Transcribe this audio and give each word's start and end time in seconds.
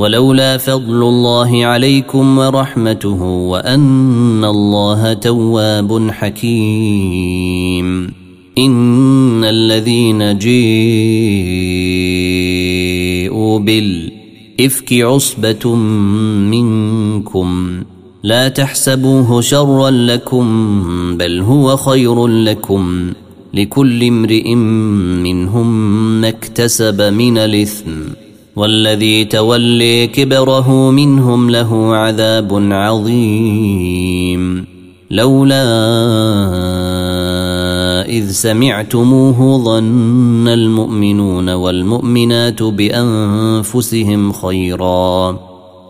ولولا 0.00 0.56
فضل 0.56 1.02
الله 1.02 1.64
عليكم 1.64 2.38
ورحمته 2.38 3.22
وأن 3.22 4.44
الله 4.44 5.12
تواب 5.12 6.10
حكيم. 6.10 7.86
إن 8.58 9.44
الذين 9.44 10.38
جيءوا 10.38 10.78
بالإفك 13.58 14.92
عصبة 14.92 15.74
منكم 16.54 17.82
لا 18.22 18.48
تحسبوه 18.48 19.40
شرا 19.40 19.90
لكم 19.90 21.16
بل 21.16 21.40
هو 21.40 21.76
خير 21.76 22.26
لكم 22.26 23.12
لكل 23.54 24.04
امرئ 24.04 24.54
منهم 25.24 25.90
ما 26.20 26.28
اكتسب 26.28 27.02
من 27.02 27.38
الإثم. 27.38 27.90
والذي 28.56 29.24
تولي 29.24 30.06
كبره 30.06 30.90
منهم 30.90 31.50
له 31.50 31.96
عذاب 31.96 32.68
عظيم. 32.72 34.66
لولا 35.10 35.64
إذ 38.08 38.30
سمعتموه 38.30 39.64
ظن 39.64 40.48
المؤمنون 40.48 41.48
والمؤمنات 41.48 42.62
بأنفسهم 42.62 44.32
خيرا. 44.32 45.38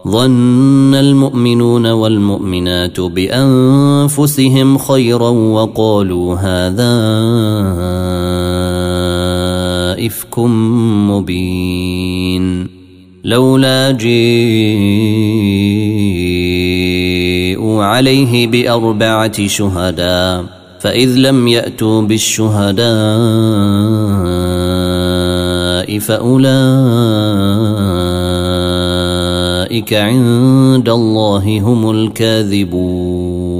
ظن 0.08 0.94
المؤمنون 0.94 1.86
والمؤمنات 1.86 3.00
بأنفسهم 3.00 4.78
خيرا 4.78 5.28
وقالوا 5.28 6.34
هذا 6.34 6.94
إفك 10.06 10.38
مبين. 10.38 11.99
لولا 13.24 13.90
جيءوا 13.90 14.14
عليه 17.84 18.46
بأربعة 18.46 19.46
شهداء 19.46 20.44
فإذ 20.80 21.16
لم 21.16 21.48
يأتوا 21.48 22.02
بالشهداء 22.02 22.88
فأولئك 25.98 27.10
أولئك 29.70 29.94
عند 29.94 30.88
الله 30.88 31.60
هم 31.60 31.90
الكاذبون. 31.90 33.50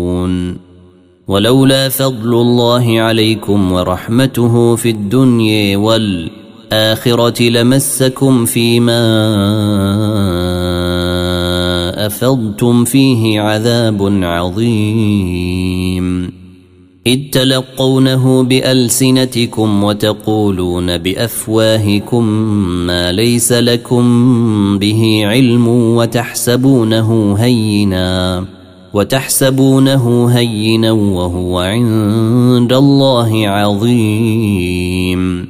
ولولا 1.28 1.88
فضل 1.88 2.34
الله 2.34 3.00
عليكم 3.00 3.72
ورحمته 3.72 4.76
في 4.76 4.90
الدنيا 4.90 5.76
والآخرة 5.76 6.39
لمسكم 7.40 8.44
فيما 8.44 9.00
أفضتم 12.06 12.84
فيه 12.84 13.40
عذاب 13.40 14.18
عظيم. 14.22 16.30
إذ 17.06 17.20
تلقونه 17.32 18.42
بألسنتكم 18.42 19.84
وتقولون 19.84 20.98
بأفواهكم 20.98 22.24
ما 22.86 23.12
ليس 23.12 23.52
لكم 23.52 24.04
به 24.78 25.22
علم 25.24 25.68
وتحسبونه 25.68 27.36
هينا 27.38 28.44
وتحسبونه 28.94 30.26
هينا 30.26 30.92
وهو 30.92 31.58
عند 31.58 32.72
الله 32.72 33.48
عظيم. 33.48 35.49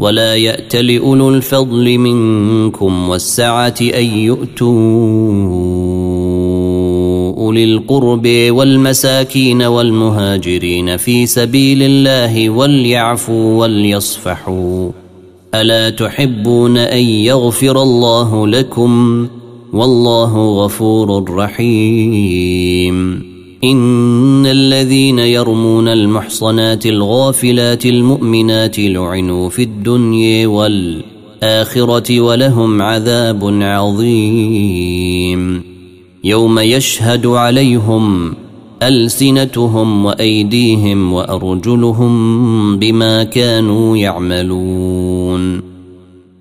ولا 0.00 0.36
يات 0.36 0.76
لاولو 0.76 1.28
الفضل 1.28 1.98
منكم 1.98 3.08
والسعة 3.08 3.74
أن 3.80 4.04
يؤتوا 4.04 4.70
أولي 7.38 7.64
القرب 7.64 8.26
والمساكين 8.26 9.62
والمهاجرين 9.62 10.96
في 10.96 11.26
سبيل 11.26 11.82
الله 11.82 12.50
وليعفوا 12.50 13.60
وليصفحوا. 13.60 14.90
ألا 15.54 15.90
تحبون 15.90 16.76
أن 16.76 17.04
يغفر 17.04 17.82
الله 17.82 18.46
لكم؟ 18.46 19.26
والله 19.72 20.64
غفور 20.64 21.30
رحيم. 21.30 23.22
إن 23.64 24.46
الذين 24.46 25.18
يرمون 25.18 25.88
المحصنات 25.88 26.86
الغافلات 26.86 27.86
المؤمنات 27.86 28.78
لعنوا 28.78 29.48
في 29.48 29.62
الدنيا 29.62 30.46
والآخرة 30.46 32.20
ولهم 32.20 32.82
عذاب 32.82 33.62
عظيم. 33.62 35.62
يوم 36.24 36.58
يشهد 36.58 37.26
عليهم 37.26 38.34
ألسنتهم 38.82 40.04
وأيديهم 40.04 41.12
وأرجلهم 41.12 42.78
بما 42.78 43.24
كانوا 43.24 43.96
يعملون. 43.96 45.69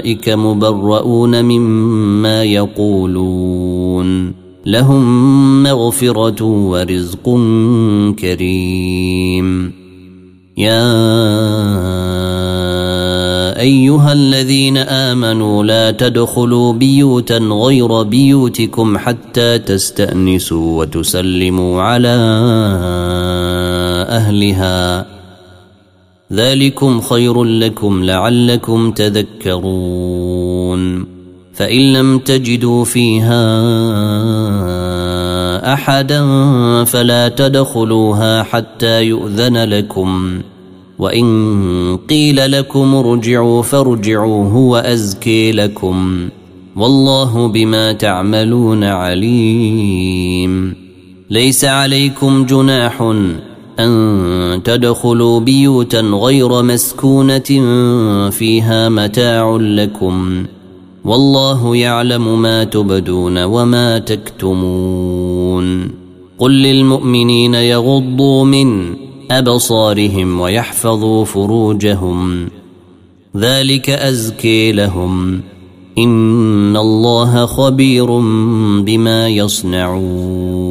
اولئك 0.00 0.28
مبرؤون 0.28 1.44
مما 1.44 2.44
يقولون 2.44 4.34
لهم 4.66 5.62
مغفره 5.62 6.44
ورزق 6.44 7.24
كريم 8.18 9.72
يا 10.56 10.90
ايها 13.60 14.12
الذين 14.12 14.76
امنوا 14.76 15.64
لا 15.64 15.90
تدخلوا 15.90 16.72
بيوتا 16.72 17.38
غير 17.38 18.02
بيوتكم 18.02 18.98
حتى 18.98 19.58
تستانسوا 19.58 20.78
وتسلموا 20.78 21.82
على 21.82 22.16
اهلها 24.08 25.19
ذلكم 26.32 27.00
خير 27.00 27.44
لكم 27.44 28.04
لعلكم 28.04 28.90
تذكرون. 28.90 30.40
فإن 31.54 31.92
لم 31.92 32.18
تجدوا 32.18 32.84
فيها 32.84 33.34
أحدا 35.72 36.24
فلا 36.84 37.28
تدخلوها 37.28 38.42
حتى 38.42 39.02
يؤذن 39.02 39.56
لكم. 39.56 40.40
وإن 40.98 41.96
قيل 41.96 42.52
لكم 42.52 42.94
ارجعوا 42.94 43.62
فارجعوا 43.62 44.50
هو 44.50 44.76
أزكي 44.76 45.52
لكم. 45.52 46.28
والله 46.76 47.48
بما 47.48 47.92
تعملون 47.92 48.84
عليم. 48.84 50.74
ليس 51.30 51.64
عليكم 51.64 52.46
جناح 52.46 53.14
أن 53.84 54.62
تدخلوا 54.64 55.40
بيوتا 55.40 56.00
غير 56.00 56.62
مسكونة 56.62 57.40
فيها 58.30 58.88
متاع 58.88 59.56
لكم 59.60 60.44
والله 61.04 61.76
يعلم 61.76 62.42
ما 62.42 62.64
تبدون 62.64 63.44
وما 63.44 63.98
تكتمون 63.98 65.90
قل 66.38 66.52
للمؤمنين 66.62 67.54
يغضوا 67.54 68.44
من 68.44 68.96
أبصارهم 69.30 70.40
ويحفظوا 70.40 71.24
فروجهم 71.24 72.48
ذلك 73.36 73.90
أزكي 73.90 74.72
لهم 74.72 75.40
إن 75.98 76.76
الله 76.76 77.46
خبير 77.46 78.06
بما 78.80 79.28
يصنعون 79.28 80.70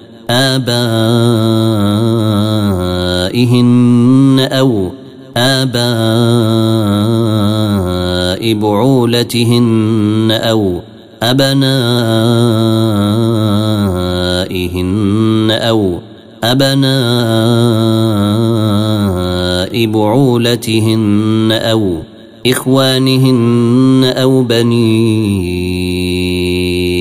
آبائهن 3.31 4.47
أو 4.51 4.91
آباء 5.37 5.81
بعولتهن 8.53 10.31
أو 10.31 10.81
أبنائهن 14.51 15.51
أو 15.51 15.99
أبناء 16.43 16.91
بعولتهن 19.85 21.51
أو 21.51 21.97
إخوانهن 22.47 24.13
أو 24.17 24.43
بني 24.43 25.40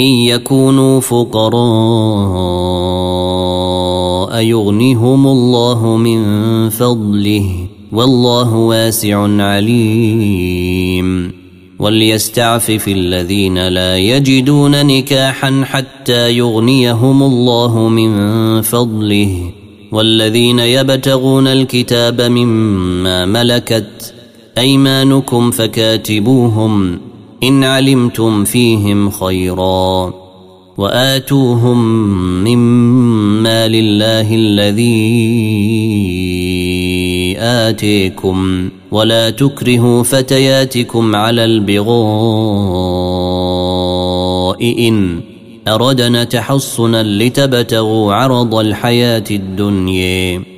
إن 0.00 0.04
يكونوا 0.04 1.00
فقراء 1.00 1.58
يغنهم 4.40 5.26
الله 5.26 5.96
من 5.96 6.20
فضله 6.68 7.66
والله 7.92 8.54
واسع 8.54 9.42
عليم. 9.42 11.32
وليستعفف 11.78 12.88
الذين 12.88 13.68
لا 13.68 13.98
يجدون 13.98 14.86
نكاحا 14.86 15.62
حتى 15.64 16.36
يغنيهم 16.36 17.22
الله 17.22 17.88
من 17.88 18.62
فضله. 18.62 19.50
والذين 19.92 20.58
يبتغون 20.58 21.46
الكتاب 21.46 22.20
مما 22.20 23.26
ملكت 23.26 24.14
أيمانكم 24.58 25.50
فكاتبوهم 25.50 26.98
إن 27.42 27.64
علمتم 27.64 28.44
فيهم 28.44 29.10
خيرا 29.10 30.14
وآتوهم 30.78 31.78
مما 32.44 33.68
لله 33.68 34.34
الذي 34.34 34.88
آتيكم 37.38 38.68
ولا 38.90 39.30
تكرهوا 39.30 40.02
فتياتكم 40.02 41.16
على 41.16 41.44
البغاء 41.44 41.88
إن 44.88 45.20
أردنا 45.68 46.24
تحصنا 46.24 47.02
لتبتغوا 47.02 48.14
عرض 48.14 48.54
الحياة 48.54 49.24
الدنيا. 49.30 50.57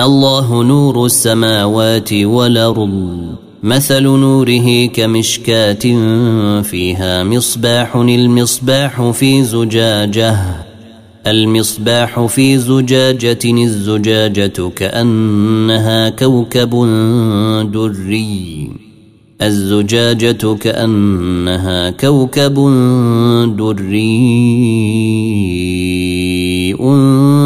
الله 0.00 0.62
نور 0.62 1.06
السماوات 1.06 2.12
والأرض. 2.12 3.16
مثل 3.62 4.02
نوره 4.02 4.86
كمشكاة 4.86 5.84
فيها 6.62 7.24
مصباح 7.24 7.96
المصباح 7.96 9.10
في 9.10 9.44
زجاجة. 9.44 10.36
المصباح 11.26 12.26
في 12.26 12.58
زجاجة 12.58 13.38
الزجاجة 13.44 14.70
كأنها 14.76 16.08
كوكب 16.08 16.70
دري. 17.72 18.70
الزجاجة 19.42 20.54
كأنها 20.54 21.90
كوكب 21.90 22.54
دري. 23.56 24.16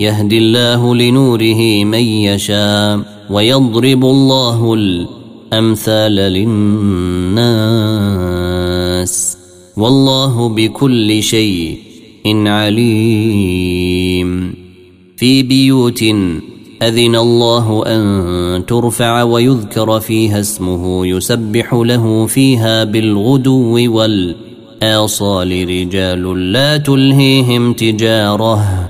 يهدي 0.00 0.38
الله 0.38 0.94
لنوره 0.94 1.84
من 1.84 2.04
يشاء 2.04 3.00
ويضرب 3.30 4.04
الله 4.04 4.74
الأمثال 4.74 6.12
للناس 6.12 7.50
والله 9.76 10.48
بكل 10.48 11.22
شيء 11.22 11.78
عليم. 12.46 14.30
في 15.16 15.42
بيوت 15.42 16.02
أذن 16.82 17.16
الله 17.16 17.82
أن 17.86 18.66
ترفع 18.66 19.22
ويذكر 19.22 20.00
فيها 20.00 20.40
اسمه 20.40 21.06
يسبح 21.06 21.74
له 21.74 22.26
فيها 22.26 22.84
بالغدو 22.84 23.96
والآصال. 23.96 25.68
رجال 25.68 26.52
لا 26.52 26.76
تلهيهم 26.76 27.72
تجارة. 27.72 28.89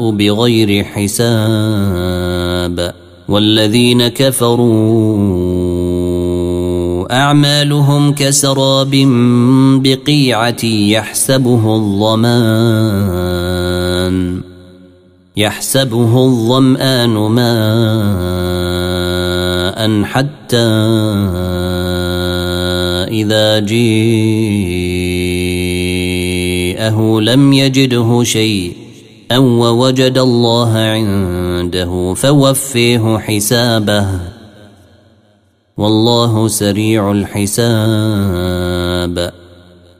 بغير 0.00 0.84
حساب 0.84 1.86
والذين 3.28 4.08
كفروا 4.08 5.56
أعمالهم 7.12 8.12
كسراب 8.14 8.90
بقيعة 9.82 10.64
يحسبه 10.64 11.74
الظمآن 11.76 13.26
يحسبه 15.36 16.24
الظمآن 16.26 17.10
ماء 17.10 18.56
حتى 20.04 20.66
إذا 23.10 23.58
جيءه 23.58 24.56
لم 27.20 27.52
يجده 27.52 28.22
شيء 28.22 28.85
أو 29.32 29.84
وجد 29.84 30.18
الله 30.18 30.72
عنده 30.78 32.14
فوفيه 32.14 33.18
حسابه. 33.18 34.06
والله 35.76 36.48
سريع 36.48 37.12
الحساب. 37.12 37.86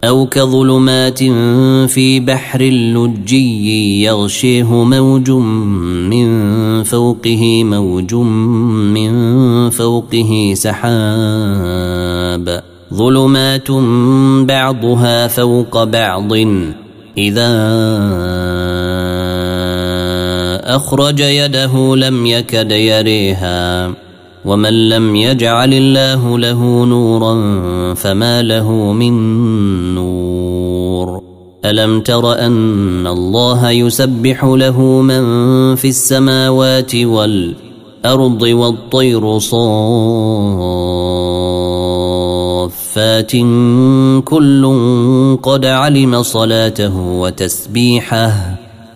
أو 0.04 0.26
كظلمات 0.26 1.18
في 1.88 2.20
بحر 2.20 2.62
لجي 2.62 4.02
يغشيه 4.02 4.84
موج 4.84 5.30
من 5.30 6.82
فوقه 6.82 7.64
موج 7.64 8.14
من 8.94 9.10
فوقه 9.70 10.52
سحاب. 10.54 10.86
ظلمات 12.94 13.70
بعضها 14.46 15.26
فوق 15.26 15.84
بعض. 15.84 16.32
إذا 17.18 17.52
أخرج 20.66 21.20
يده 21.20 21.96
لم 21.96 22.26
يكد 22.26 22.72
يريها. 22.72 23.90
ومن 24.44 24.88
لم 24.88 25.16
يجعل 25.16 25.74
الله 25.74 26.38
له 26.38 26.84
نورا 26.84 27.34
فما 27.94 28.42
له 28.42 28.72
من 28.92 29.14
نور. 29.94 31.22
ألم 31.64 32.00
تر 32.00 32.38
أن 32.38 33.06
الله 33.06 33.70
يسبح 33.70 34.44
له 34.44 34.80
من 34.80 35.24
في 35.74 35.88
السماوات 35.88 36.94
والأرض 36.94 38.42
والطير 38.42 39.38
صافات 39.38 39.72
كل 44.24 44.66
قد 45.42 45.66
علم 45.66 46.22
صلاته 46.22 47.00
وتسبيحه 47.00 48.65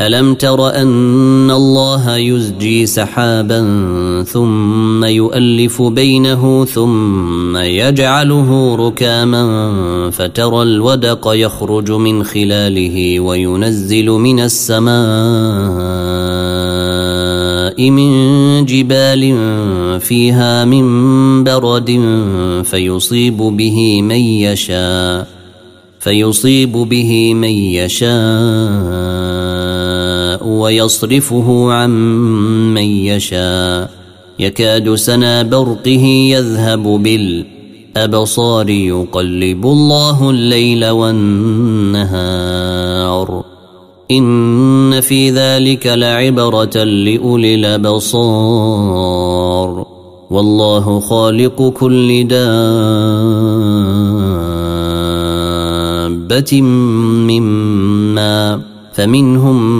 ألم 0.00 0.34
تر 0.34 0.74
أن 0.74 1.50
الله 1.50 2.16
يزجي 2.16 2.86
سحابا 2.86 3.60
ثم 4.28 5.04
يؤلف 5.04 5.82
بينه 5.82 6.64
ثم 6.64 7.56
يجعله 7.56 8.76
ركاما 8.76 10.10
فترى 10.10 10.62
الودق 10.62 11.32
يخرج 11.32 11.90
من 11.90 12.24
خلاله 12.24 13.20
وينزل 13.20 14.06
من 14.06 14.40
السماء 14.40 14.90
من 17.90 18.10
جبال 18.64 19.20
فيها 20.00 20.64
من 20.64 21.44
برد 21.44 21.90
فيصيب 22.64 23.36
به 23.36 24.02
من 24.02 24.20
يشاء 24.20 25.26
فيصيب 26.00 26.72
به 26.72 27.34
من 27.34 27.48
يشاء 27.48 28.10
ويصرفه 30.44 31.72
عن 31.72 31.90
من 32.74 32.82
يشاء. 32.82 33.90
يكاد 34.38 34.94
سنا 34.94 35.42
برقه 35.42 36.04
يذهب 36.06 36.82
بالأبصار 36.82 38.70
يقلب 38.70 39.66
الله 39.66 40.30
الليل 40.30 40.88
والنهار. 40.88 42.00
إن 44.10 45.00
في 45.00 45.30
ذلك 45.30 45.86
لعبرة 45.86 46.84
لأولي 46.84 47.54
الأبصار. 47.54 48.80
والله 50.30 51.00
خالق 51.00 51.68
كل 51.68 52.28
دابة 52.28 52.50
مما 57.30 58.60
فمنهم 58.92 59.58
من 59.62 59.79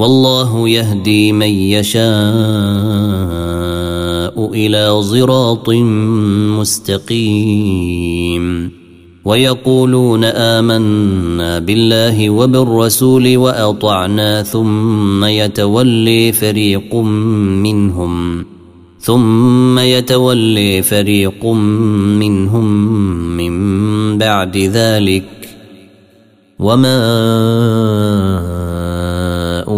والله 0.00 0.68
يهدي 0.68 1.32
من 1.32 1.46
يشاء 1.46 2.00
إلى 4.54 5.02
صراط 5.02 5.70
مستقيم. 6.60 8.70
ويقولون 9.24 10.24
آمنا 10.24 11.58
بالله 11.58 12.30
وبالرسول 12.30 13.36
وأطعنا 13.36 14.42
ثم 14.42 15.24
يتولي 15.24 16.32
فريق 16.32 16.94
منهم 17.64 18.44
ثم 19.00 19.78
يتولي 19.78 20.82
فريق 20.82 21.46
منهم 22.16 22.66
من 23.36 24.18
بعد 24.18 24.56
ذلك. 24.56 25.24
وما 26.58 27.00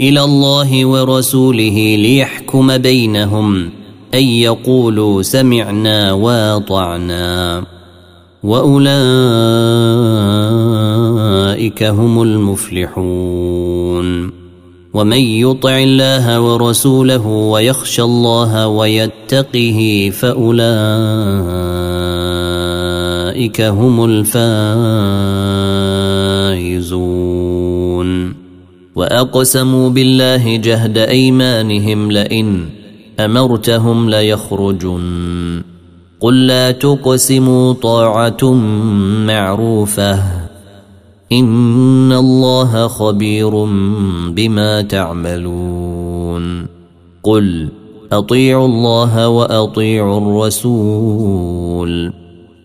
إلى 0.00 0.24
الله 0.24 0.86
ورسوله 0.86 1.96
ليحكم 1.96 2.78
بينهم 2.78 3.70
أن 4.14 4.22
يقولوا 4.22 5.22
سمعنا 5.22 6.12
واطعنا. 6.12 7.64
وأولئك 8.42 8.92
هم 11.82 12.22
المفلحون. 12.22 13.28
ومن 14.94 15.18
يطع 15.18 15.78
الله 15.78 16.40
ورسوله 16.40 17.26
ويخشى 17.26 18.02
الله 18.02 18.68
ويتقه 18.68 20.10
فأولئك 20.20 20.40
هم 23.60 24.04
الفائزون. 24.04 25.37
وأقسموا 28.98 29.90
بالله 29.90 30.56
جهد 30.56 30.98
أيمانهم 30.98 32.12
لئن 32.12 32.64
أمرتهم 33.20 34.10
ليخرجن. 34.10 35.62
قل 36.20 36.46
لا 36.46 36.70
تقسموا 36.70 37.72
طاعة 37.72 38.52
معروفة. 39.26 40.22
إن 41.32 42.12
الله 42.12 42.86
خبير 42.86 43.64
بما 44.30 44.82
تعملون. 44.82 46.66
قل 47.22 47.68
أطيعوا 48.12 48.66
الله 48.66 49.28
وأطيعوا 49.28 50.20
الرسول. 50.20 52.12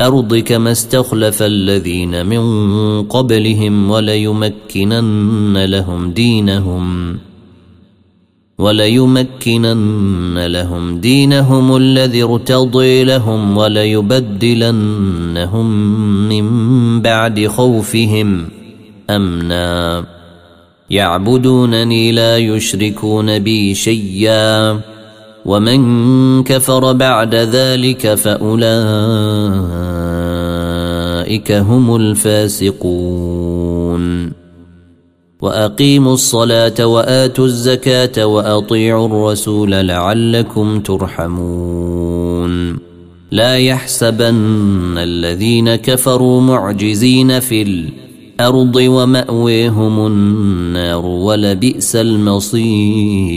الأرض 0.00 0.36
كما 0.36 0.72
استخلف 0.72 1.42
الذين 1.42 2.26
من 2.26 3.02
قبلهم 3.02 3.90
وليمكنن 3.90 5.64
لهم 5.64 6.10
دينهم 6.10 7.18
وليمكنن 8.58 10.46
لهم 10.46 11.00
دينهم 11.00 11.76
الذي 11.76 12.22
ارتضي 12.22 13.04
لهم 13.04 13.56
وليبدلنهم 13.56 14.78
من 16.28 17.02
بعد 17.02 17.46
خوفهم 17.46 18.48
أمنا. 19.10 20.04
يعبدونني 20.90 22.12
لا 22.12 22.38
يشركون 22.38 23.38
بي 23.38 23.74
شيئا. 23.74 24.80
ومن 25.46 26.42
كفر 26.42 26.92
بعد 26.92 27.34
ذلك 27.34 28.14
فأولئك 28.14 28.62
هم 31.52 31.96
الفاسقون. 31.96 33.26
وأقيموا 35.40 36.14
الصلاة 36.14 36.86
وآتوا 36.86 37.44
الزكاة 37.44 38.26
وأطيعوا 38.26 39.06
الرسول 39.08 39.70
لعلكم 39.70 40.80
ترحمون. 40.80 42.76
لا 43.30 43.56
يحسبن 43.56 44.98
الذين 44.98 45.74
كفروا 45.74 46.40
معجزين 46.40 47.40
في 47.40 47.62
الأرض 47.62 48.76
ومأويهم 48.76 50.06
النار 50.06 51.06
ولبئس 51.06 51.96
المصير. 51.96 53.36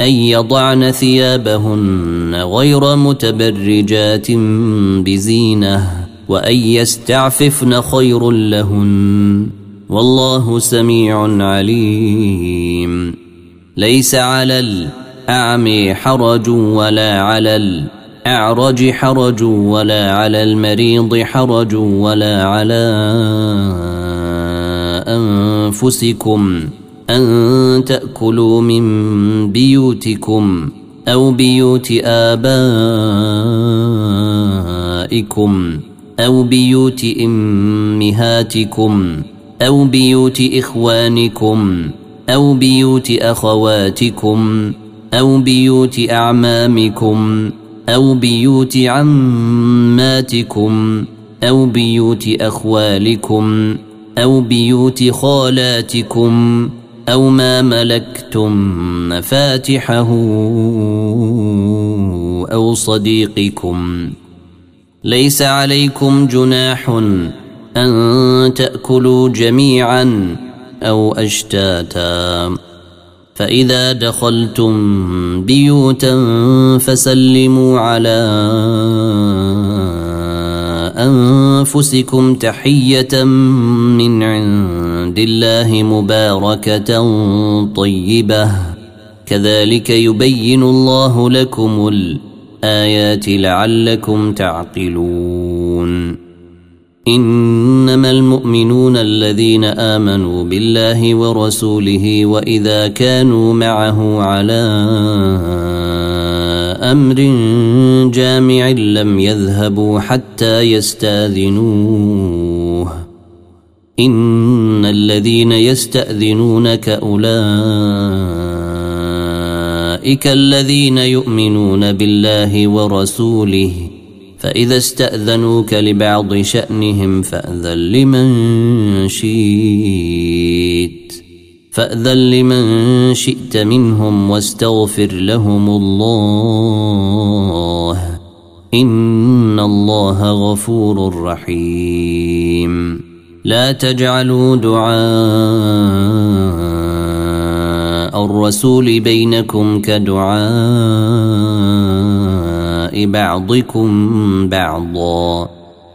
أن 0.00 0.10
يضعن 0.10 0.90
ثيابهن 0.90 2.34
غير 2.34 2.96
متبرجات 2.96 4.30
بزينة 5.04 6.06
وأن 6.28 6.56
يستعففن 6.56 7.80
خير 7.80 8.30
لهن 8.30 9.46
والله 9.88 10.58
سميع 10.58 11.42
عليم. 11.44 13.14
ليس 13.76 14.14
على 14.14 14.58
الاعمي 14.58 15.94
حرج 15.94 16.48
ولا 16.48 17.22
على 17.22 17.56
الأعرج 17.56 18.90
حرج 18.90 19.42
ولا 19.42 20.12
على 20.12 20.42
المريض 20.42 21.18
حرج 21.22 21.74
ولا 21.74 22.44
على 22.44 22.84
أنفسكم. 25.08 26.68
أن 27.10 27.84
تأكلوا 27.86 28.60
من 28.60 29.52
بيوتكم 29.52 30.68
أو 31.08 31.30
بيوت 31.30 31.92
آبائكم 32.04 32.68
أو 36.20 36.42
بيوت 36.42 37.04
أمهاتكم 37.20 39.16
أو 39.62 39.84
بيوت 39.84 40.42
إخوانكم 40.52 41.90
أو 42.30 42.54
بيوت 42.54 43.10
أخواتكم 43.10 44.72
أو 45.14 45.38
بيوت 45.38 46.00
أعمامكم 46.10 47.50
أو 47.88 48.14
بيوت 48.14 48.76
عماتكم 48.76 50.24
أو 51.42 51.66
بيوت 51.66 52.28
أخوالكم 52.40 53.76
أو 54.18 54.40
بيوت 54.40 55.10
خالاتكم 55.10 56.68
أو 57.08 57.28
ما 57.28 57.62
ملكتم 57.62 58.52
مفاتحه 59.08 60.08
أو 62.52 62.74
صديقكم. 62.74 64.10
ليس 65.04 65.42
عليكم 65.42 66.26
جناح 66.26 66.88
أن 67.76 68.52
تأكلوا 68.56 69.28
جميعا 69.28 70.36
أو 70.82 71.12
أشتاتا. 71.12 72.54
فإذا 73.34 73.92
دخلتم 73.92 74.74
بيوتا 75.44 76.14
فسلموا 76.78 77.80
على 77.80 78.18
أنفسكم 80.98 82.34
تحية 82.34 83.24
من 83.24 84.22
عند 84.22 85.18
الله 85.18 85.82
مباركة 85.82 86.90
طيبة. 87.64 88.50
كذلك 89.26 89.90
يبين 89.90 90.62
الله 90.62 91.30
لكم 91.30 91.88
الآيات 91.88 93.28
لعلكم 93.28 94.32
تعقلون. 94.32 96.16
إنما 97.08 98.10
المؤمنون 98.10 98.96
الذين 98.96 99.64
آمنوا 99.64 100.44
بالله 100.44 101.14
ورسوله 101.14 102.26
وإذا 102.26 102.88
كانوا 102.88 103.54
معه 103.54 104.22
على 104.22 104.62
أمر 106.82 107.18
جامع 108.10 108.70
لم 108.70 109.18
يذهبوا 109.18 110.00
حتى 110.00 110.60
يستاذنوه. 110.60 112.28
إن 114.00 114.84
الذين 114.84 115.52
يستأذنونك 115.52 116.88
أولئك 116.88 117.28
الذين 120.26 120.98
يؤمنون 120.98 121.92
بالله 121.92 122.68
ورسوله. 122.68 123.72
فإذا 124.38 124.76
استأذنوك 124.76 125.74
لبعض 125.74 126.40
شأنهم 126.40 127.22
فأذن 127.22 127.78
لمن 127.78 128.28
شئت. 129.08 131.17
فأذن 131.78 132.30
لمن 132.30 133.14
شئت 133.14 133.56
منهم 133.56 134.30
واستغفر 134.30 135.06
لهم 135.12 135.68
الله 135.68 136.98
إن 138.74 139.60
الله 139.60 140.32
غفور 140.32 141.22
رحيم. 141.22 143.00
لا 143.44 143.72
تجعلوا 143.72 144.56
دعاء 144.56 144.94
الرسول 148.24 149.00
بينكم 149.00 149.80
كدعاء 149.80 150.38
بعضكم 153.06 154.48
بعضا. 154.48 155.57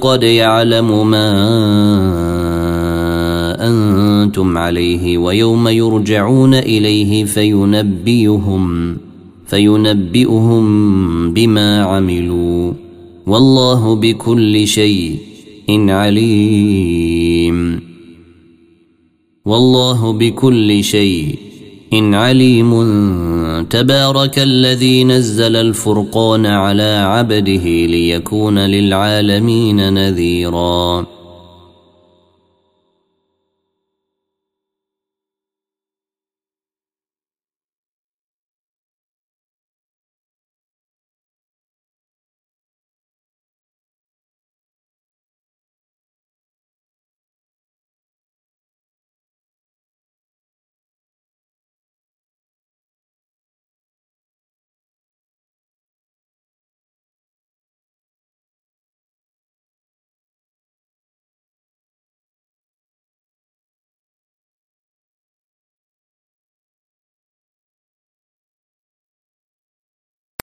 قد 0.00 0.22
يعلم 0.22 1.10
ما 1.10 1.28
أنتم 3.68 4.58
عليه 4.58 5.18
ويوم 5.18 5.68
يرجعون 5.68 6.54
إليه 6.54 7.24
فينبئهم 7.24 8.96
فينبئهم 9.46 10.64
بما 11.34 11.82
عملوا. 11.82 12.72
والله 13.26 13.94
بكل 13.94 14.66
شيء 14.66 15.18
عليم. 15.70 17.80
والله 19.44 20.12
بكل 20.12 20.84
شيء 20.84 21.51
عليم 21.94 22.72
تبارك 23.70 24.38
الذي 24.38 25.04
نزل 25.04 25.56
الفرقان 25.56 26.46
على 26.46 27.02
عبده 27.06 27.64
ليكون 27.86 28.58
للعالمين 28.58 29.94
نذيراً. 29.94 31.11